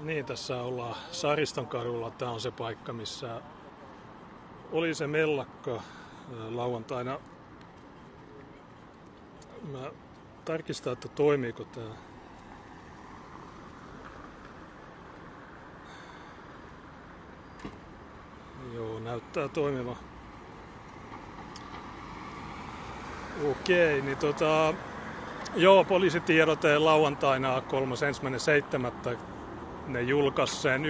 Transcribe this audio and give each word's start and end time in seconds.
Niin, 0.00 0.24
tässä 0.24 0.62
ollaan 0.62 0.96
Sariston 1.12 1.66
kadulla. 1.66 2.10
Tämä 2.10 2.30
on 2.30 2.40
se 2.40 2.50
paikka, 2.50 2.92
missä 2.92 3.40
oli 4.72 4.94
se 4.94 5.06
mellakka 5.06 5.82
lauantaina. 6.50 7.18
Mä 9.72 9.90
tarkistan, 10.44 10.92
että 10.92 11.08
toimiiko 11.08 11.64
tämä. 11.64 11.94
Joo, 18.74 19.00
näyttää 19.00 19.48
toimiva. 19.48 19.96
Okei, 23.50 24.02
niin 24.02 24.18
tota, 24.18 24.74
joo, 25.56 25.84
poliisitiedote 25.84 26.78
lauantaina 26.78 27.60
3.1.7. 27.60 29.37
Ne 29.88 30.02
julkaisi 30.02 30.56
sen 30.56 30.84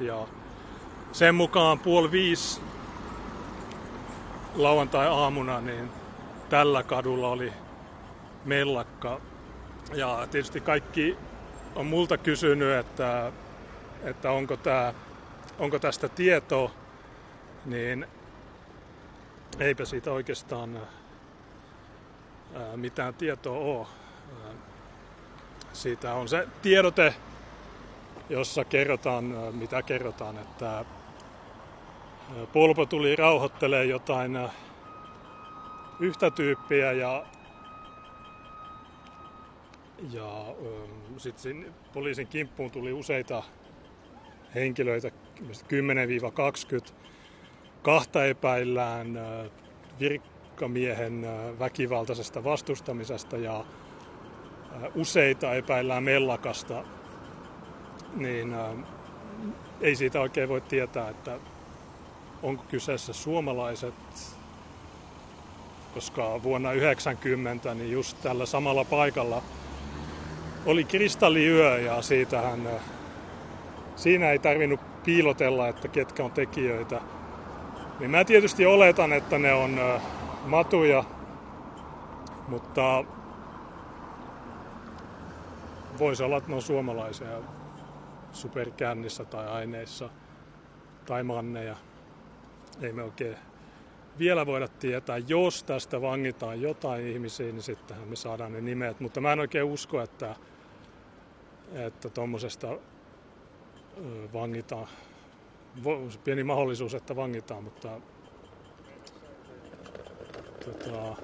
11.35 0.00 0.04
ja 0.04 0.26
sen 1.12 1.34
mukaan 1.34 1.78
puoli 1.78 2.10
viisi 2.10 2.60
lauantai-aamuna 4.54 5.60
niin 5.60 5.90
tällä 6.48 6.82
kadulla 6.82 7.28
oli 7.28 7.52
mellakka. 8.44 9.20
Ja 9.94 10.28
tietysti 10.30 10.60
kaikki 10.60 11.16
on 11.74 11.86
multa 11.86 12.18
kysynyt, 12.18 12.74
että, 12.74 13.32
että 14.02 14.30
onko, 14.30 14.56
tää, 14.56 14.94
onko 15.58 15.78
tästä 15.78 16.08
tietoa, 16.08 16.70
niin 17.64 18.06
eipä 19.58 19.84
siitä 19.84 20.12
oikeastaan 20.12 20.80
mitään 22.76 23.14
tietoa 23.14 23.58
ole. 23.58 23.86
Siitä 25.72 26.14
on 26.14 26.28
se 26.28 26.48
tiedote, 26.62 27.14
jossa 28.30 28.64
kerrotaan, 28.64 29.24
mitä 29.52 29.82
kerrotaan, 29.82 30.38
että 30.38 30.84
Polpo 32.52 32.86
tuli 32.86 33.16
rauhoittelee 33.16 33.84
jotain 33.84 34.38
yhtä 36.00 36.30
tyyppiä 36.30 36.92
ja, 36.92 37.26
ja 40.12 40.44
sitten 41.16 41.74
poliisin 41.92 42.26
kimppuun 42.26 42.70
tuli 42.70 42.92
useita 42.92 43.42
henkilöitä, 44.54 45.10
10-20. 45.10 46.92
Kahta 47.82 48.24
epäillään 48.24 49.20
virkkamiehen 50.00 51.26
väkivaltaisesta 51.58 52.44
vastustamisesta 52.44 53.36
ja 53.36 53.64
useita 54.94 55.54
epäillään 55.54 56.02
mellakasta, 56.02 56.84
niin 58.16 58.56
ei 59.80 59.96
siitä 59.96 60.20
oikein 60.20 60.48
voi 60.48 60.60
tietää, 60.60 61.08
että 61.08 61.38
onko 62.42 62.64
kyseessä 62.68 63.12
suomalaiset, 63.12 63.94
koska 65.94 66.42
vuonna 66.42 66.72
90 66.72 67.74
niin 67.74 67.92
just 67.92 68.16
tällä 68.22 68.46
samalla 68.46 68.84
paikalla 68.84 69.42
oli 70.66 70.84
kristalliyö 70.84 71.78
ja 71.78 72.02
siitähän 72.02 72.68
siinä 73.96 74.30
ei 74.30 74.38
tarvinnut 74.38 74.80
piilotella, 75.04 75.68
että 75.68 75.88
ketkä 75.88 76.24
on 76.24 76.32
tekijöitä. 76.32 77.00
Niin 78.00 78.10
mä 78.10 78.24
tietysti 78.24 78.66
oletan, 78.66 79.12
että 79.12 79.38
ne 79.38 79.52
on 79.52 79.80
matuja, 80.46 81.04
mutta 82.48 83.04
voisi 85.98 86.22
olla, 86.22 86.36
että 86.36 86.50
ne 86.50 86.56
on 86.56 86.62
suomalaisia 86.62 87.28
superkännissä 88.36 89.24
tai 89.24 89.46
aineissa 89.48 90.10
tai 91.06 91.22
manneja 91.22 91.76
ei 92.82 92.92
me 92.92 93.02
oikein 93.02 93.36
vielä 94.18 94.46
voida 94.46 94.68
tietää. 94.68 95.18
Jos 95.18 95.62
tästä 95.62 96.00
vangitaan 96.00 96.62
jotain 96.62 97.06
ihmisiä, 97.06 97.52
niin 97.52 97.62
sittenhän 97.62 98.08
me 98.08 98.16
saadaan 98.16 98.52
ne 98.52 98.60
nimet. 98.60 99.00
Mutta 99.00 99.20
mä 99.20 99.32
en 99.32 99.40
oikein 99.40 99.64
usko, 99.64 100.00
että, 100.00 100.36
että 101.72 102.10
tuommoisesta 102.10 102.78
vangitaan. 104.32 104.88
Pieni 106.24 106.44
mahdollisuus, 106.44 106.94
että 106.94 107.16
vangitaan, 107.16 107.64
mutta 107.64 108.00
tota, 110.64 111.16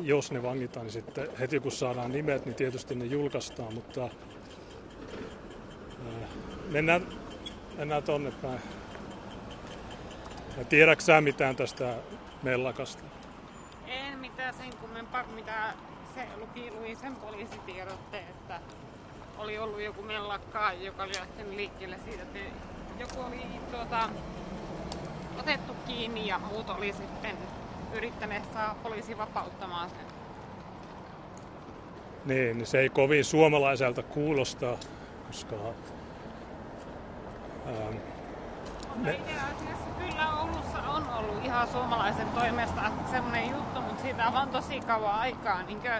jos 0.00 0.32
ne 0.32 0.42
vangitaan, 0.42 0.86
niin 0.86 0.92
sitten 0.92 1.28
heti 1.38 1.60
kun 1.60 1.72
saadaan 1.72 2.12
nimet, 2.12 2.44
niin 2.44 2.54
tietysti 2.54 2.94
ne 2.94 3.04
julkaistaan, 3.04 3.74
mutta 3.74 4.08
mennään 6.70 7.06
Mennään 7.76 8.02
tonne 8.02 8.30
päin. 8.30 8.60
Ja 10.58 10.64
tiedätkö 10.64 11.04
sä 11.04 11.20
mitään 11.20 11.56
tästä 11.56 11.94
mellakasta? 12.42 13.02
En 13.86 14.18
mitään 14.18 14.54
sen 14.54 14.76
kummempaa, 14.80 15.24
mitä 15.34 15.72
se 16.14 16.26
luki, 16.36 16.70
luin 16.70 16.96
sen 16.96 17.16
poliisitiedotteen, 17.16 18.28
että 18.28 18.60
oli 19.38 19.58
ollut 19.58 19.80
joku 19.82 20.02
mellakka, 20.02 20.72
joka 20.72 21.02
oli 21.02 21.12
lähtenyt 21.20 21.54
liikkeelle 21.54 21.98
siitä, 22.04 22.22
että 22.22 22.38
joku 22.98 23.20
oli 23.20 23.42
tuota, 23.70 24.08
otettu 25.38 25.74
kiinni 25.86 26.26
ja 26.26 26.38
muut 26.38 26.70
oli 26.70 26.92
sitten 26.92 27.36
yrittäneet 27.96 28.42
saada 28.52 28.74
poliisi 28.82 29.18
vapauttamaan 29.18 29.90
sen. 29.90 30.06
Niin, 32.24 32.66
se 32.66 32.78
ei 32.78 32.88
kovin 32.88 33.24
suomalaiselta 33.24 34.02
kuulosta, 34.02 34.76
koska 35.26 35.56
Ähm, 37.66 37.96
no 38.96 39.10
itse 39.10 39.32
asiassa 39.32 39.90
kyllä 39.98 40.40
Oulussa 40.40 40.78
on 40.88 41.02
ollut 41.18 41.44
ihan 41.44 41.68
suomalaisen 41.68 42.28
toimesta 42.28 42.80
semmoinen 43.10 43.50
juttu, 43.50 43.80
mutta 43.80 44.02
siitä 44.02 44.26
on 44.26 44.32
vaan 44.32 44.48
tosi 44.48 44.80
kauan 44.80 45.14
aikaa. 45.14 45.62
Niin 45.62 45.80
kuin, 45.80 45.92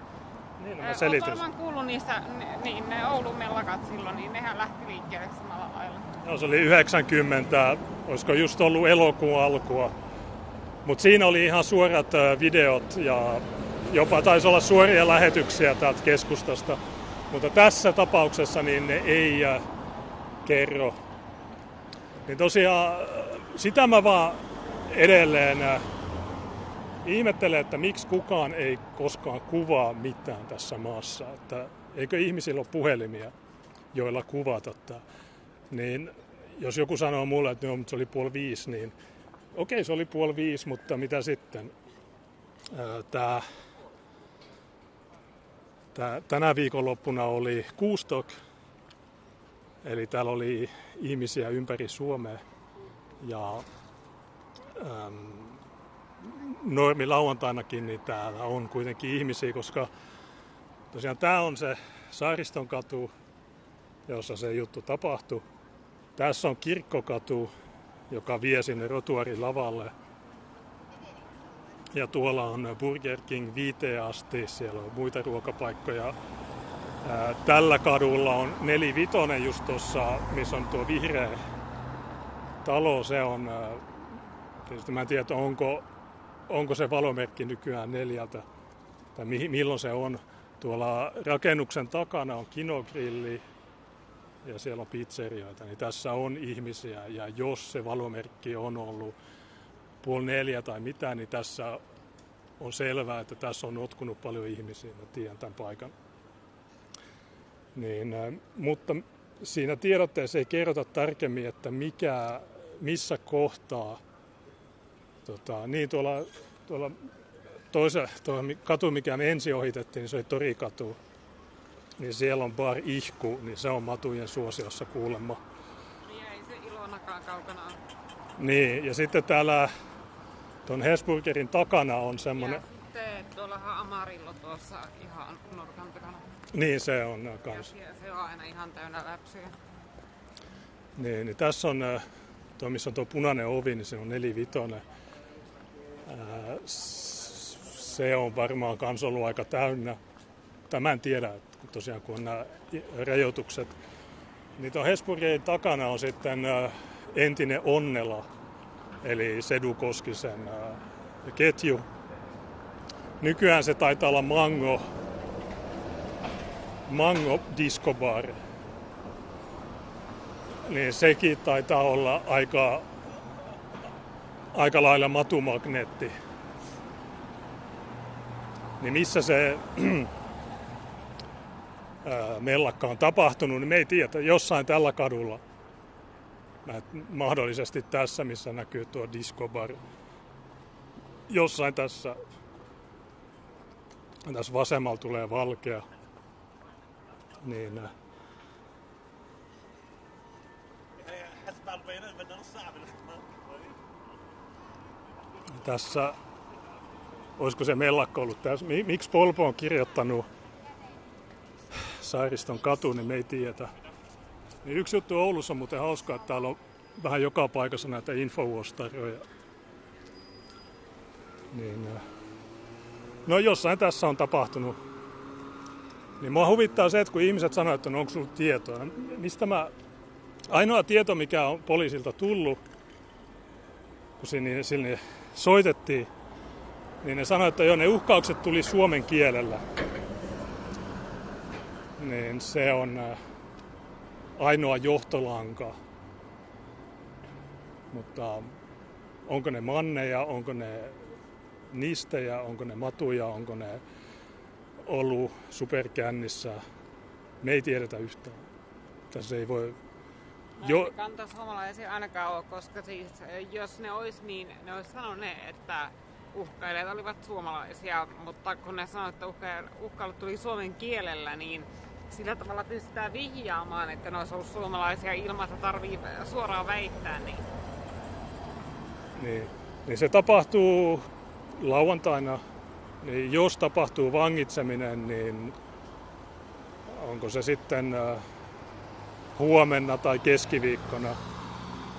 niin, 0.61 0.79
no 0.79 0.85
mä 0.85 0.95
selitän. 0.95 1.29
varmaan 1.29 1.53
kuullut 1.53 1.87
niistä, 1.87 2.23
niin 2.65 2.89
ne 2.89 3.07
Oulun 3.07 3.37
mellakat 3.37 3.87
silloin, 3.89 4.17
niin 4.17 4.33
nehän 4.33 4.59
lähti 4.59 4.87
liikkeelle 4.87 5.29
samalla 5.39 5.71
lailla. 5.77 5.99
Joo, 6.27 6.39
se 6.39 6.47
oli 6.47 6.61
90, 6.61 7.77
olisiko 8.09 8.33
just 8.33 8.61
ollut 8.61 8.89
elokuun 8.89 9.43
alkua. 9.43 9.91
Mutta 10.87 11.03
siinä 11.03 11.27
oli 11.27 11.45
ihan 11.45 11.65
suorat 11.65 12.13
videot 12.41 12.97
ja 12.97 13.41
jopa 13.93 14.23
taisi 14.23 14.49
olla 14.49 14.61
suoria 14.61 15.09
lähetyksiä 15.09 15.75
täältä 15.75 16.03
keskustasta. 16.03 16.79
Mutta 17.33 17.51
tässä 17.51 17.93
tapauksessa 17.93 18.63
niin 18.63 18.87
ne 18.87 18.97
ei 18.97 19.41
kerro 20.45 20.95
niin 22.29 22.39
tosiaan 22.39 22.97
sitä 23.57 23.87
mä 23.87 24.05
vaan 24.05 24.35
edelleen 24.91 25.59
ihmettelen, 27.07 27.61
että 27.61 27.79
miksi 27.79 28.07
kukaan 28.07 28.55
ei 28.55 28.79
koskaan 28.97 29.41
kuvaa 29.41 29.93
mitään 29.93 30.47
tässä 30.47 30.79
maassa. 30.79 31.25
Että 31.31 31.67
eikö 31.97 32.19
ihmisillä 32.19 32.59
ole 32.59 32.67
puhelimia, 32.73 33.33
joilla 33.95 34.23
kuvata 34.23 34.75
tämä. 34.87 35.01
Niin 35.71 36.11
jos 36.59 36.79
joku 36.79 36.97
sanoo 36.97 37.27
mulle, 37.27 37.51
että 37.51 37.67
no, 37.67 37.79
se 37.87 37.97
oli 37.97 38.07
puoli 38.07 38.33
viisi, 38.33 38.71
niin 38.71 38.93
okei, 39.57 39.85
se 39.85 39.93
oli 39.93 40.05
puoli 40.05 40.37
viisi, 40.37 40.69
mutta 40.69 40.97
mitä 40.97 41.23
sitten? 41.23 41.73
Tämä, 43.11 43.43
tämä, 45.95 46.21
tänä 46.29 46.55
viikonloppuna 46.55 47.25
oli 47.25 47.67
Kuustok, 47.77 48.27
Eli 49.85 50.07
täällä 50.07 50.31
oli 50.31 50.71
ihmisiä 50.97 51.49
ympäri 51.49 51.89
Suomea 51.89 52.39
ja 53.27 53.63
ähm, 54.87 55.17
normi 56.63 57.07
lauantainakin 57.07 57.87
niin 57.87 58.01
täällä 58.01 58.43
on 58.43 58.69
kuitenkin 58.69 59.11
ihmisiä, 59.11 59.53
koska 59.53 59.89
tosiaan 60.93 61.19
tämä 61.19 61.41
on 61.41 61.57
se 61.57 61.77
Saariston 62.11 62.69
katu, 62.69 63.11
jossa 64.09 64.37
se 64.37 64.53
juttu 64.53 64.83
tapahtui. 64.83 65.43
Tässä 66.17 66.49
on 66.49 66.57
kirkkokatu, 66.57 67.51
joka 68.13 68.41
vie 68.41 68.63
sinne 68.63 68.89
rotuarin 68.89 69.41
lavalle. 69.41 69.91
Ja 71.95 72.07
tuolla 72.07 72.45
on 72.45 72.77
Burger 72.81 73.21
King 73.27 73.55
viiteen 73.55 74.03
asti, 74.03 74.47
siellä 74.47 74.81
on 74.81 74.91
muita 74.97 75.23
ruokapaikkoja 75.23 76.15
Tällä 77.47 77.79
kadulla 77.79 78.35
on 78.35 78.55
nelivitonen 78.61 79.45
just 79.45 79.65
tuossa, 79.65 80.19
missä 80.35 80.57
on 80.57 80.65
tuo 80.65 80.87
vihreä 80.89 81.29
talo. 82.65 83.05
Se 83.05 83.23
on, 83.23 83.51
tietysti 84.69 84.93
mä 84.93 85.01
en 85.01 85.07
tiedä, 85.07 85.25
onko, 85.35 85.83
onko 86.49 86.75
se 86.75 86.91
valomerkki 86.91 87.45
nykyään 87.45 87.93
neljältä 87.93 88.43
tai 89.17 89.25
milloin 89.25 89.79
se 89.79 89.93
on. 89.93 90.19
Tuolla 90.61 91.13
rakennuksen 91.27 91.89
takana 91.89 92.37
on 92.37 92.47
kinogrilli 92.47 93.43
ja 94.47 94.59
siellä 94.59 94.81
on 94.81 94.87
pizzerioita, 94.87 95.65
niin 95.65 95.77
tässä 95.77 96.13
on 96.13 96.37
ihmisiä 96.37 97.07
ja 97.07 97.29
jos 97.29 97.73
se 97.73 97.85
valomerkki 97.85 98.57
on 98.57 98.77
ollut 98.77 99.15
puoli 100.03 100.25
neljä 100.25 100.63
tai 100.63 100.81
mitä, 100.81 101.15
niin 101.15 101.29
tässä 101.29 101.81
on 102.61 102.73
selvää, 102.73 103.21
että 103.21 103.35
tässä 103.35 103.67
on 103.67 103.75
notkunut 103.75 104.21
paljon 104.21 104.47
ihmisiä. 104.47 104.91
Mä 104.91 105.07
tiedän 105.13 105.39
tämän 105.39 105.55
paikan. 105.55 105.93
Niin, 107.77 108.15
mutta 108.57 108.97
siinä 109.43 109.77
tiedotteessa 109.77 110.39
ei 110.39 110.45
kerrota 110.45 110.85
tarkemmin, 110.85 111.47
että 111.47 111.71
mikä, 111.71 112.41
missä 112.81 113.19
kohtaa, 113.19 114.01
tota, 115.25 115.67
niin 115.67 115.89
tuolla, 115.89 116.25
tuolla 116.67 116.91
toisa, 117.73 118.09
tuo 118.25 118.43
katu, 118.65 118.91
mikä 118.91 119.17
me 119.17 119.33
ensin 119.33 119.55
ohitettiin, 119.55 120.01
niin 120.01 120.09
se 120.09 120.17
oli 120.17 120.25
Torikatu, 120.25 120.97
niin 121.99 122.15
siellä 122.15 122.45
on 122.45 122.53
bar 122.53 122.79
ihku, 122.85 123.41
niin 123.43 123.57
se 123.57 123.71
on 123.71 123.83
matujen 123.83 124.29
suosiossa 124.29 124.85
kuulemma. 124.85 125.37
Niin 126.09 126.27
ei 126.27 126.45
se 126.45 126.69
ilonakaan 126.69 127.23
kaukana 127.25 127.65
ole. 127.67 127.73
Niin, 128.39 128.85
ja 128.85 128.95
sitten 128.95 129.25
täällä 129.25 129.69
tuon 130.67 130.83
Hesburgerin 130.83 131.49
takana 131.49 131.97
on 131.97 132.19
semmoinen... 132.19 132.63
Ja 132.63 132.69
sitten 132.83 133.25
tuollahan 133.37 133.79
Amarillo 133.79 134.33
tuossa 134.33 134.77
ihan 135.01 135.39
nurkan 135.57 135.93
takana. 135.93 136.19
Niin, 136.53 136.81
se 136.81 137.05
on 137.05 137.39
kans. 137.45 137.75
Ja 137.81 137.95
se 137.95 138.13
on 138.13 138.19
aina 138.19 138.45
ihan 138.45 138.73
täynnä 138.73 139.05
läpsyjä. 139.05 139.49
Niin, 140.99 141.27
niin 141.27 141.37
tässä 141.37 141.69
on, 141.69 141.83
äh, 141.83 142.07
tuo 142.59 142.71
missä 142.71 142.91
on 142.91 142.95
tuo 142.95 143.05
punainen 143.05 143.47
ovi, 143.47 143.75
niin 143.75 143.85
se 143.85 143.97
on 143.97 144.09
nelivitonen. 144.09 144.83
Ää, 146.09 146.59
se 146.65 148.17
on 148.17 148.37
varmaan 148.37 148.79
kans 148.79 149.05
ollut 149.05 149.25
aika 149.25 149.45
täynnä. 149.45 149.97
Tämä 150.73 150.93
en 150.93 151.01
tiedä, 151.01 151.29
että 151.29 151.69
tosiaan 151.73 152.01
kun 152.01 152.15
on 152.15 152.25
nämä 152.25 152.45
rajoitukset. 153.07 153.69
Niin 154.59 154.73
tuon 154.73 154.87
Hesburgerin 154.87 155.43
takana 155.43 155.89
on 155.89 155.99
sitten 155.99 156.45
äh, 156.45 156.73
entinen 157.17 157.61
Onnela, 157.65 158.25
eli 159.05 159.43
Sedu 159.43 159.75
Koskisen 159.75 160.49
äh, 160.49 161.35
ketju. 161.35 161.81
Nykyään 163.23 163.65
se 163.65 163.75
taitaa 163.75 164.09
olla 164.09 164.23
Mango, 164.23 164.83
Mango 166.91 167.41
Disco 167.57 167.95
Bar. 167.95 168.27
Niin 170.69 170.93
sekin 170.93 171.39
taitaa 171.39 171.83
olla 171.83 172.23
aika, 172.27 172.83
aika 174.55 174.83
lailla 174.83 175.09
matumagneetti. 175.09 176.13
Niin 178.83 178.93
missä 178.93 179.23
se 179.23 179.59
mellakka 182.41 182.87
on 182.87 182.99
tapahtunut, 182.99 183.61
niin 183.61 183.69
me 183.69 183.77
ei 183.77 183.85
tiedä. 183.85 184.21
Jossain 184.21 184.67
tällä 184.67 184.93
kadulla 184.93 185.39
mahdollisesti 187.09 187.83
tässä, 187.83 188.25
missä 188.25 188.53
näkyy 188.53 188.85
tuo 188.85 189.09
discobar. 189.13 189.73
Jossain 191.29 191.75
tässä, 191.75 192.17
tässä 194.35 194.53
vasemmalla 194.53 194.99
tulee 194.99 195.31
valkea. 195.31 195.83
Niin, 197.45 197.81
tässä, 205.65 206.15
olisiko 207.39 207.65
se 207.65 207.75
mellakka 207.75 208.21
ollut 208.21 208.43
tässä? 208.43 208.67
Miksi 208.87 209.11
Polpo 209.11 209.47
on 209.47 209.55
kirjoittanut 209.55 210.27
Sairiston 212.13 212.59
katu, 212.59 212.93
niin 212.93 213.07
me 213.07 213.15
ei 213.15 213.23
tiedä. 213.23 213.69
Niin 214.65 214.77
yksi 214.77 214.97
juttu 214.97 215.19
Oulussa 215.19 215.53
on 215.53 215.57
muuten 215.57 215.79
hauskaa, 215.79 216.17
että 216.17 216.29
täällä 216.29 216.49
on 216.49 216.57
vähän 217.03 217.23
joka 217.23 217.49
paikassa 217.49 217.89
näitä 217.89 218.13
infovuostaroja. 218.13 219.19
Niin, 221.55 221.87
äh, 221.97 222.03
no 223.27 223.39
jossain 223.39 223.79
tässä 223.79 224.07
on 224.07 224.17
tapahtunut. 224.17 224.77
Niin 226.21 226.33
mua 226.33 226.47
huvittaa 226.47 226.89
se, 226.89 227.01
että 227.01 227.13
kun 227.13 227.23
ihmiset 227.23 227.53
sanoo, 227.53 227.75
että 227.75 227.91
no 227.91 228.01
onko 228.01 228.11
sinulla 228.11 228.33
tietoa. 228.35 228.79
No, 228.79 228.93
mistä 229.17 229.47
mä... 229.47 229.71
Ainoa 230.51 230.83
tieto, 230.83 231.15
mikä 231.15 231.47
on 231.47 231.63
poliisilta 231.63 232.13
tullut, 232.13 232.59
kun 234.19 234.29
sinne, 234.29 234.63
sinne 234.63 234.99
soitettiin, 235.35 236.07
niin 237.05 237.17
ne 237.17 237.25
sanoivat, 237.25 237.53
että 237.53 237.65
jo 237.65 237.77
ne 237.77 237.89
uhkaukset 237.89 238.43
tuli 238.43 238.63
suomen 238.63 239.05
kielellä. 239.05 239.59
Niin 242.03 242.41
se 242.41 242.73
on 242.73 242.99
äh, 242.99 243.19
ainoa 244.39 244.77
johtolanka. 244.77 245.75
Mutta 247.93 248.43
onko 249.27 249.51
ne 249.51 249.61
manneja, 249.61 250.21
onko 250.21 250.53
ne 250.53 250.81
nistejä, 251.73 252.41
onko 252.41 252.65
ne 252.65 252.75
matuja, 252.75 253.27
onko 253.27 253.55
ne 253.55 253.81
ollut 254.87 255.33
superkännissä, 255.51 256.53
me 257.43 257.53
ei 257.53 257.63
tiedetä 257.63 257.97
yhtään. 257.97 258.37
Tässä 259.11 259.37
ei 259.37 259.49
voi... 259.49 259.75
Jo... 260.67 260.91
Kantaa 260.97 261.27
suomalaisia 261.27 261.93
ainakaan 261.93 262.35
ole, 262.35 262.45
koska 262.51 262.83
siis, 262.83 263.23
jos 263.53 263.79
ne 263.79 263.93
olisi 263.93 264.25
niin, 264.25 264.49
ne 264.65 264.75
olisi 264.75 264.91
sanoneet, 264.91 265.49
että 265.49 265.91
uhkailijat 266.35 266.89
olivat 266.89 267.25
suomalaisia, 267.25 268.07
mutta 268.25 268.57
kun 268.57 268.77
ne 268.77 268.87
sanoivat, 268.87 269.15
että 269.15 269.27
uhkailut 269.81 270.19
tuli 270.19 270.37
suomen 270.37 270.75
kielellä, 270.75 271.37
niin 271.37 271.65
sillä 272.13 272.37
tavalla 272.37 272.65
pystytään 272.65 273.13
vihjaamaan, 273.13 273.91
että 273.91 274.11
ne 274.11 274.19
olisi 274.19 274.35
ollut 274.35 274.47
suomalaisia 274.47 275.13
ilman, 275.13 275.45
että 275.45 275.57
tarvii 275.61 275.99
suoraan 276.25 276.67
väittää. 276.67 277.19
Niin. 277.19 277.37
Niin, 279.23 279.43
niin 279.87 279.99
se 279.99 280.09
tapahtuu 280.09 281.01
lauantaina. 281.63 282.39
Niin 283.03 283.33
jos 283.33 283.57
tapahtuu 283.57 284.13
vangitseminen, 284.13 285.07
niin 285.07 285.53
onko 287.09 287.29
se 287.29 287.43
sitten 287.43 287.95
äh, 287.95 288.17
huomenna 289.39 289.99
tai 289.99 290.19
keskiviikkona, 290.19 291.09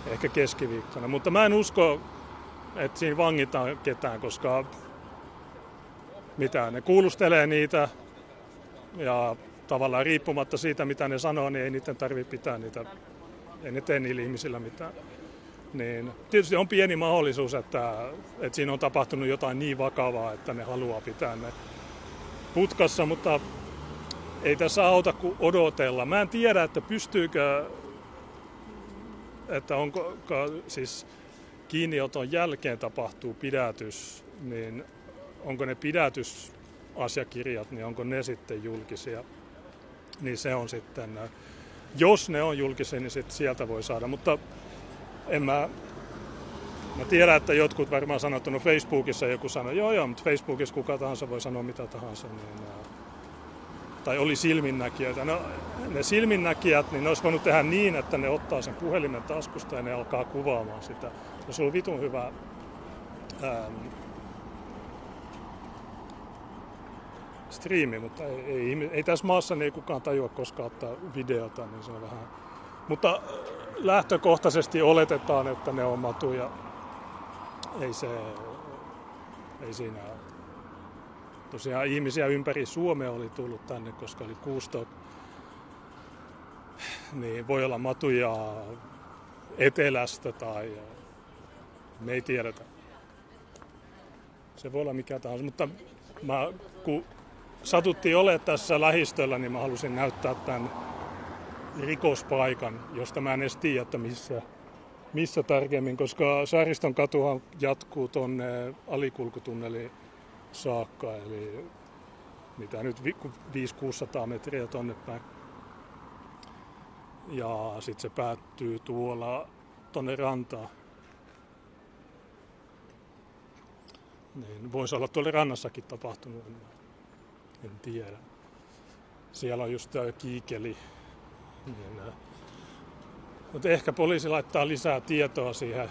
ehkä 0.07 0.27
keskiviikkona. 0.27 1.07
Mutta 1.07 1.31
mä 1.31 1.45
en 1.45 1.54
usko, 1.54 2.00
että 2.75 3.00
siinä 3.00 3.18
vangitaan 3.18 3.77
ketään, 3.77 4.21
koska 4.21 4.65
mitä 6.38 6.71
ne 6.71 6.81
kuulustelee 6.81 7.48
niitä 7.48 7.89
ja 8.98 9.36
tavallaan 9.74 10.06
riippumatta 10.06 10.58
siitä, 10.58 10.86
mitä 10.86 11.08
ne 11.08 11.20
sanoo, 11.20 11.50
niin 11.50 11.64
ei 11.64 11.70
niiden 11.70 11.96
tarvitse 11.96 12.31
pitää 12.31 12.58
niitä, 12.58 12.86
ei 13.64 13.72
ne 13.72 13.81
tee 13.81 14.00
niillä 14.00 14.22
ihmisillä 14.22 14.60
mitään. 14.60 14.94
Niin, 15.74 16.12
tietysti 16.30 16.56
on 16.56 16.68
pieni 16.68 16.96
mahdollisuus, 16.96 17.53
että, 17.53 18.10
että 18.39 18.56
siinä 18.56 18.74
on 18.74 18.80
tapahtunut 18.80 19.27
jotain 19.27 19.60
niin 19.60 19.77
vakavaa, 19.77 20.34
että 20.34 20.53
ne 20.53 20.63
haluaa 20.63 21.01
pitää 21.01 21.36
ne 21.36 21.48
putkassa, 22.53 23.06
mutta 23.06 23.39
ei 24.44 24.56
tässä 24.56 24.86
auta 24.86 25.13
kuin 25.13 25.36
odotella. 25.39 26.06
Mä 26.06 26.22
en 26.22 26.30
tiedä, 26.30 26.63
että 26.63 26.82
pystyykö, 26.82 27.65
että 29.50 29.75
onko 29.75 30.15
siis 30.68 31.06
kiinnioton 31.68 32.32
jälkeen 32.32 32.80
tapahtuu 32.80 33.34
pidätys, 33.34 34.25
niin 34.42 34.84
onko 35.44 35.65
ne 35.65 35.75
pidätysasiakirjat, 35.75 37.72
niin 37.72 37.86
onko 37.86 38.03
ne 38.03 38.24
sitten 38.24 38.63
julkisia 38.63 39.24
niin 40.24 40.38
se 40.38 40.56
on 40.56 40.70
sitten, 40.70 41.18
äh, 41.18 41.30
jos 41.96 42.30
ne 42.30 42.44
on 42.44 42.58
julkisia, 42.58 43.00
niin 43.00 43.12
sit 43.12 43.32
sieltä 43.32 43.68
voi 43.68 43.84
saada. 43.84 44.08
Mutta 44.08 44.38
en 45.27 45.44
mä, 45.44 45.70
mä 46.98 47.06
tiedän, 47.06 47.38
että 47.38 47.53
jotkut 47.53 47.92
varmaan 47.92 48.20
sanoo, 48.20 48.38
että 48.38 48.51
no 48.51 48.60
Facebookissa 48.60 49.25
joku 49.25 49.50
sanoi, 49.50 49.77
joo 49.77 49.92
joo, 49.92 50.08
mutta 50.08 50.24
Facebookissa 50.24 50.75
kuka 50.75 50.98
tahansa 50.98 51.30
voi 51.30 51.42
sanoa 51.42 51.63
mitä 51.63 51.88
tahansa. 51.88 52.27
Niin, 52.27 52.68
äh, 52.68 52.88
tai 54.03 54.18
oli 54.18 54.36
silminnäkijöitä. 54.36 55.25
No, 55.25 55.42
ne 55.94 56.03
silminnäkijät, 56.03 56.92
niin 56.92 57.03
ne 57.03 57.10
olisi 57.10 57.24
voinut 57.24 57.44
tehdä 57.44 57.63
niin, 57.63 57.96
että 57.96 58.18
ne 58.18 58.30
ottaa 58.30 58.62
sen 58.62 58.75
puhelimen 58.75 59.24
taskusta 59.24 59.75
ja 59.75 59.82
ne 59.82 59.94
alkaa 59.94 60.25
kuvaamaan 60.25 60.84
sitä. 60.84 61.12
Se 61.50 61.63
on 61.63 61.74
vitun 61.74 62.01
hyvä 62.01 62.32
ähm, 63.44 63.74
striimi, 67.53 68.00
mutta 68.00 68.24
ei, 68.24 68.45
ei, 68.45 68.89
ei 68.91 69.03
tässä 69.03 69.27
maassa 69.27 69.55
niin 69.55 69.63
ei 69.63 69.72
kukaan 69.72 70.01
tajua 70.01 70.29
koskaan 70.29 70.67
ottaa 70.67 70.89
videota, 71.15 71.65
niin 71.65 71.83
se 71.83 71.91
on 71.91 72.01
vähän... 72.01 72.27
Mutta 72.88 73.22
lähtökohtaisesti 73.77 74.81
oletetaan, 74.81 75.48
että 75.48 75.72
ne 75.72 75.83
on 75.83 76.00
matuja. 76.00 76.50
Ei 77.81 77.93
se... 77.93 78.07
Ei 79.62 79.74
siinä 79.74 80.00
Tosiaan 81.53 81.88
ihmisiä 81.88 82.27
ympäri 82.27 82.65
Suomea 82.65 83.12
oli 83.12 83.29
tullut 83.29 83.65
tänne, 83.65 83.91
koska 83.91 84.24
oli 84.24 84.36
kuusto. 84.36 84.88
Niin 87.13 87.48
voi 87.48 87.65
olla 87.65 87.77
matuja 87.77 88.36
etelästä 89.57 90.31
tai 90.31 90.77
me 92.00 92.13
ei 92.13 92.22
tiedetä. 92.22 92.63
Se 94.55 94.72
voi 94.72 94.81
olla 94.81 94.93
mikä 94.93 95.19
tahansa, 95.19 95.45
mutta 95.45 95.67
mä, 96.24 96.53
kun 96.83 97.03
satuttiin 97.63 98.17
ole 98.17 98.39
tässä 98.39 98.82
lähistöllä, 98.82 99.38
niin 99.38 99.51
mä 99.51 99.60
halusin 99.60 99.96
näyttää 99.96 100.36
tämän 100.36 100.70
rikospaikan, 101.79 102.79
josta 102.93 103.22
mä 103.22 103.34
en 103.34 103.41
edes 103.41 103.58
tiedä, 103.58 103.82
että 103.82 103.98
missä, 103.98 104.41
missä 105.13 105.43
tarkemmin, 105.43 105.98
koska 105.98 106.46
Saariston 106.46 106.96
katuhan 106.96 107.41
jatkuu 107.62 108.08
tuonne 108.08 108.75
alikulkutunneliin 108.88 109.91
saakka, 110.51 111.15
eli 111.15 111.65
mitä 112.58 112.84
nyt 112.84 113.00
500-600 113.01 113.05
metriä 114.25 114.67
tonne 114.67 114.93
päin. 114.93 115.22
Ja 117.27 117.75
sitten 117.79 118.01
se 118.01 118.10
päättyy 118.10 118.79
tuolla 118.79 119.48
tonne 119.91 120.15
rantaan. 120.15 120.67
Niin 124.36 124.72
voisi 124.72 124.96
olla 124.96 125.08
tuolla 125.08 125.32
rannassakin 125.32 125.84
tapahtunut, 125.84 126.43
en, 127.63 127.79
tiedä. 127.82 128.17
Siellä 129.32 129.63
on 129.63 129.72
just 129.72 129.91
tämä 129.91 130.12
kiikeli. 130.12 130.77
Niin, 131.65 132.13
mutta 133.53 133.70
ehkä 133.70 133.93
poliisi 133.93 134.29
laittaa 134.29 134.67
lisää 134.67 135.01
tietoa 135.01 135.53
siihen, 135.53 135.89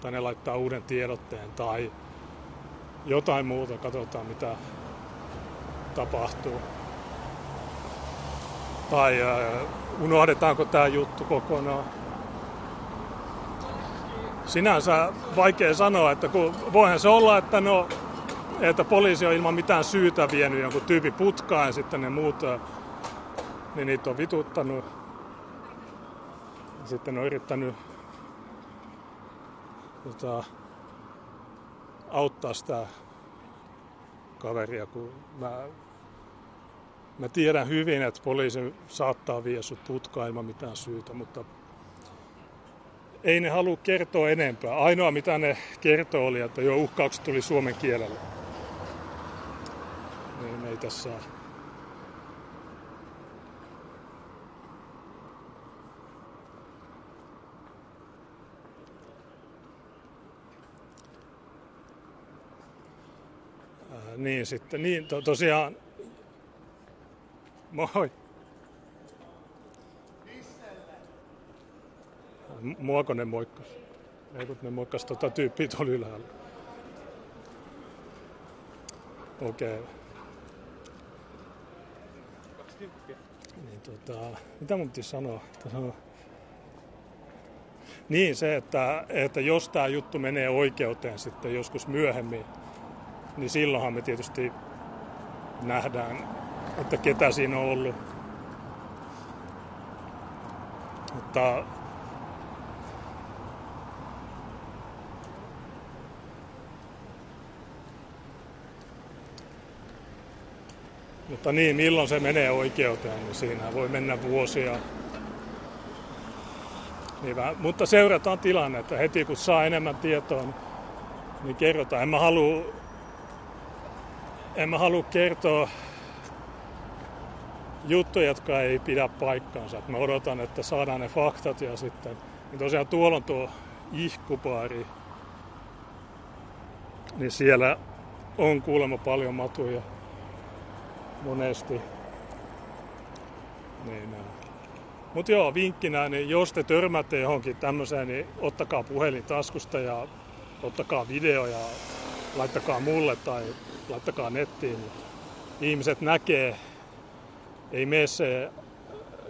tai 0.00 0.10
ne 0.10 0.20
laittaa 0.20 0.56
uuden 0.56 0.82
tiedotteen, 0.82 1.52
tai 1.52 1.92
jotain 3.06 3.46
muuta, 3.46 3.78
katsotaan 3.78 4.26
mitä 4.26 4.56
tapahtuu. 5.94 6.60
Tai 8.90 9.22
äh, 9.22 9.62
unohdetaanko 10.00 10.64
tämä 10.64 10.86
juttu 10.86 11.24
kokonaan. 11.24 11.84
Sinänsä 14.46 15.12
vaikea 15.36 15.74
sanoa, 15.74 16.12
että 16.12 16.28
kun, 16.28 16.54
voihan 16.72 17.00
se 17.00 17.08
olla, 17.08 17.38
että, 17.38 17.60
no, 17.60 17.88
että 18.60 18.84
poliisi 18.84 19.26
on 19.26 19.32
ilman 19.32 19.54
mitään 19.54 19.84
syytä 19.84 20.28
vienyt 20.32 20.60
jonkun 20.60 20.82
tyypin 20.82 21.12
putkaan 21.12 21.66
ja 21.66 21.72
sitten 21.72 22.00
ne 22.00 22.10
muut, 22.10 22.36
niin 23.74 23.86
niitä 23.86 24.10
on 24.10 24.16
vituttanut. 24.16 24.84
Sitten 26.84 27.14
ne 27.14 27.20
on 27.20 27.26
yrittänyt 27.26 27.74
tota, 30.04 30.44
auttaa 32.10 32.54
sitä 32.54 32.86
kaveria, 34.38 34.86
kun 34.86 35.12
mä, 35.38 35.50
mä 37.18 37.28
tiedän 37.28 37.68
hyvin, 37.68 38.02
että 38.02 38.20
poliisi 38.24 38.74
saattaa 38.88 39.44
vie 39.44 39.62
sut 39.62 39.84
putkaan 39.84 40.28
ilman 40.28 40.44
mitään 40.44 40.76
syytä, 40.76 41.12
mutta 41.12 41.44
ei 43.24 43.40
ne 43.40 43.48
halua 43.48 43.76
kertoa 43.76 44.30
enempää. 44.30 44.78
Ainoa 44.78 45.10
mitä 45.10 45.38
ne 45.38 45.56
kertoo 45.80 46.26
oli, 46.26 46.40
että 46.40 46.62
jo 46.62 46.76
uhkaukset 46.76 47.24
tuli 47.24 47.42
suomen 47.42 47.74
kielellä. 47.74 48.35
Ei 50.76 50.80
tässä 50.80 51.10
niin 64.16 64.46
sitten, 64.46 64.82
niin 64.82 65.06
to, 65.06 65.22
tosiaan, 65.22 65.76
moi. 67.72 68.10
Muako 72.78 73.14
ne 73.14 73.24
moikkas? 73.24 73.66
Ei 74.34 74.46
kun 74.46 74.58
ne 74.62 74.70
moikkas 74.70 75.04
tota 75.04 75.30
tyyppiä 75.30 75.68
tuolla 75.68 75.92
ylhäällä. 75.92 76.26
Okei. 79.40 79.80
Okay. 79.80 79.96
Niin 83.56 83.66
tota, 83.90 84.38
mitä 84.60 84.76
mun 84.76 84.88
piti 84.88 85.02
sanoa? 85.02 85.40
sanoa? 85.72 85.94
Niin 88.08 88.36
se, 88.36 88.56
että, 88.56 89.04
että 89.08 89.40
jos 89.40 89.68
tämä 89.68 89.86
juttu 89.86 90.18
menee 90.18 90.48
oikeuteen 90.48 91.18
sitten 91.18 91.54
joskus 91.54 91.86
myöhemmin, 91.86 92.44
niin 93.36 93.50
silloinhan 93.50 93.92
me 93.92 94.02
tietysti 94.02 94.52
nähdään, 95.62 96.28
että 96.78 96.96
ketä 96.96 97.30
siinä 97.30 97.58
on 97.58 97.64
ollut. 97.64 97.94
Mutta 101.14 101.64
Mutta 111.46 111.54
niin, 111.56 111.76
milloin 111.76 112.08
se 112.08 112.20
menee 112.20 112.50
oikeuteen, 112.50 113.24
niin 113.24 113.34
siinä 113.34 113.74
voi 113.74 113.88
mennä 113.88 114.22
vuosia. 114.22 114.76
Niin 117.22 117.36
vähän. 117.36 117.56
Mutta 117.58 117.86
seurataan 117.86 118.38
tilannetta. 118.38 118.96
Heti 118.96 119.24
kun 119.24 119.36
saa 119.36 119.64
enemmän 119.64 119.96
tietoa, 119.96 120.44
niin, 121.42 121.56
kerrotaan. 121.56 122.02
En 122.02 122.08
mä 122.08 122.18
halua 122.18 122.64
en 124.56 124.68
mä 124.68 124.78
halua 124.78 125.02
kertoa 125.02 125.68
juttuja, 127.84 128.26
jotka 128.26 128.60
ei 128.60 128.78
pidä 128.78 129.08
paikkaansa. 129.08 129.82
Mä 129.88 129.98
odotan, 129.98 130.40
että 130.40 130.62
saadaan 130.62 131.00
ne 131.00 131.08
faktat 131.08 131.60
ja 131.60 131.76
sitten... 131.76 132.16
Niin 132.50 132.58
tosiaan 132.58 132.86
tuolla 132.86 133.16
on 133.16 133.24
tuo 133.24 133.50
ihkupaari. 133.92 134.86
Niin 137.16 137.30
siellä 137.30 137.76
on 138.38 138.62
kuulemma 138.62 138.98
paljon 138.98 139.34
matuja 139.34 139.82
monesti. 141.22 141.80
Niin, 143.84 144.16
mutta 145.14 145.32
joo, 145.32 145.54
vinkkinä, 145.54 146.08
niin 146.08 146.28
jos 146.28 146.52
te 146.52 146.62
törmäätte 146.62 147.20
johonkin 147.20 147.56
tämmöiseen, 147.56 148.08
niin 148.08 148.26
ottakaa 148.40 148.82
puhelin 148.82 149.24
taskusta 149.24 149.78
ja 149.78 150.06
ottakaa 150.62 151.08
video 151.08 151.46
ja 151.46 151.58
laittakaa 152.36 152.80
mulle 152.80 153.16
tai 153.16 153.42
laittakaa 153.88 154.30
nettiin. 154.30 154.76
Niin 155.60 155.70
ihmiset 155.70 156.00
näkee, 156.00 156.56
ei 157.72 157.86
mene 157.86 158.06
se 158.06 158.50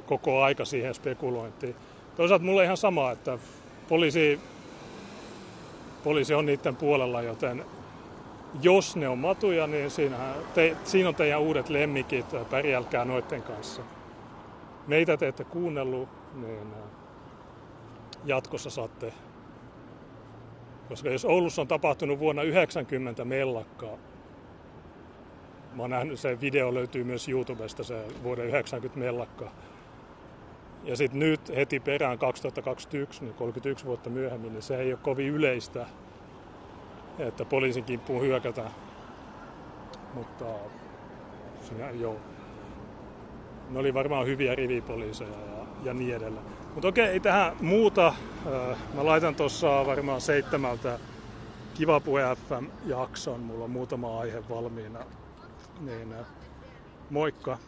koko 0.06 0.42
aika 0.42 0.64
siihen 0.64 0.94
spekulointiin. 0.94 1.74
Toisaalta 2.16 2.44
mulle 2.44 2.64
ihan 2.64 2.76
sama, 2.76 3.10
että 3.10 3.38
poliisi, 3.88 4.40
poliisi 6.04 6.34
on 6.34 6.46
niiden 6.46 6.76
puolella, 6.76 7.22
joten 7.22 7.64
jos 8.62 8.96
ne 8.96 9.08
on 9.08 9.18
matuja, 9.18 9.66
niin 9.66 9.90
siinä, 9.90 10.16
te, 10.54 10.76
siinä 10.84 11.08
on 11.08 11.14
teidän 11.14 11.40
uudet 11.40 11.68
lemmikit, 11.68 12.26
pärjälkää 12.50 13.04
noiden 13.04 13.42
kanssa. 13.42 13.82
Meitä 14.86 15.16
te 15.16 15.28
ette 15.28 15.44
kuunnellut, 15.44 16.08
niin 16.34 16.68
jatkossa 18.24 18.70
saatte 18.70 19.12
koska 20.88 21.08
jos 21.08 21.24
Oulussa 21.24 21.62
on 21.62 21.68
tapahtunut 21.68 22.18
vuonna 22.18 22.42
90 22.42 23.24
mellakkaa, 23.24 23.96
mä 25.74 25.82
oon 25.82 25.90
nähnyt, 25.90 26.20
se 26.20 26.40
video 26.40 26.74
löytyy 26.74 27.04
myös 27.04 27.28
YouTubesta, 27.28 27.84
se 27.84 28.04
vuoden 28.22 28.46
90 28.46 28.98
mellakka. 28.98 29.50
Ja 30.84 30.96
sitten 30.96 31.18
nyt 31.18 31.56
heti 31.56 31.80
perään 31.80 32.18
2021, 32.18 33.24
niin 33.24 33.34
31 33.34 33.84
vuotta 33.84 34.10
myöhemmin, 34.10 34.52
niin 34.52 34.62
se 34.62 34.76
ei 34.76 34.92
ole 34.92 35.00
kovin 35.02 35.28
yleistä, 35.28 35.86
että 37.18 37.44
poliisin 37.44 37.84
kimppuun 37.84 38.22
hyökätään. 38.22 38.70
Mutta 40.14 40.44
siinä, 41.60 41.90
joo. 41.90 42.16
Ne 43.70 43.78
oli 43.78 43.94
varmaan 43.94 44.26
hyviä 44.26 44.54
rivipoliiseja 44.54 45.30
ja, 45.30 45.66
ja 45.84 45.94
niin 45.94 46.16
edelleen. 46.16 46.46
Mutta 46.74 46.88
okei, 46.88 47.06
ei 47.06 47.20
tähän 47.20 47.56
muuta. 47.60 48.14
Mä 48.94 49.06
laitan 49.06 49.34
tuossa 49.34 49.86
varmaan 49.86 50.20
seitsemältä 50.20 50.98
Kiva 51.74 52.00
Puhe 52.00 52.22
FM-jakson. 52.48 53.40
Mulla 53.40 53.64
on 53.64 53.70
muutama 53.70 54.20
aihe 54.20 54.48
valmiina. 54.48 54.98
Niin, 55.80 56.14
moikka! 57.10 57.58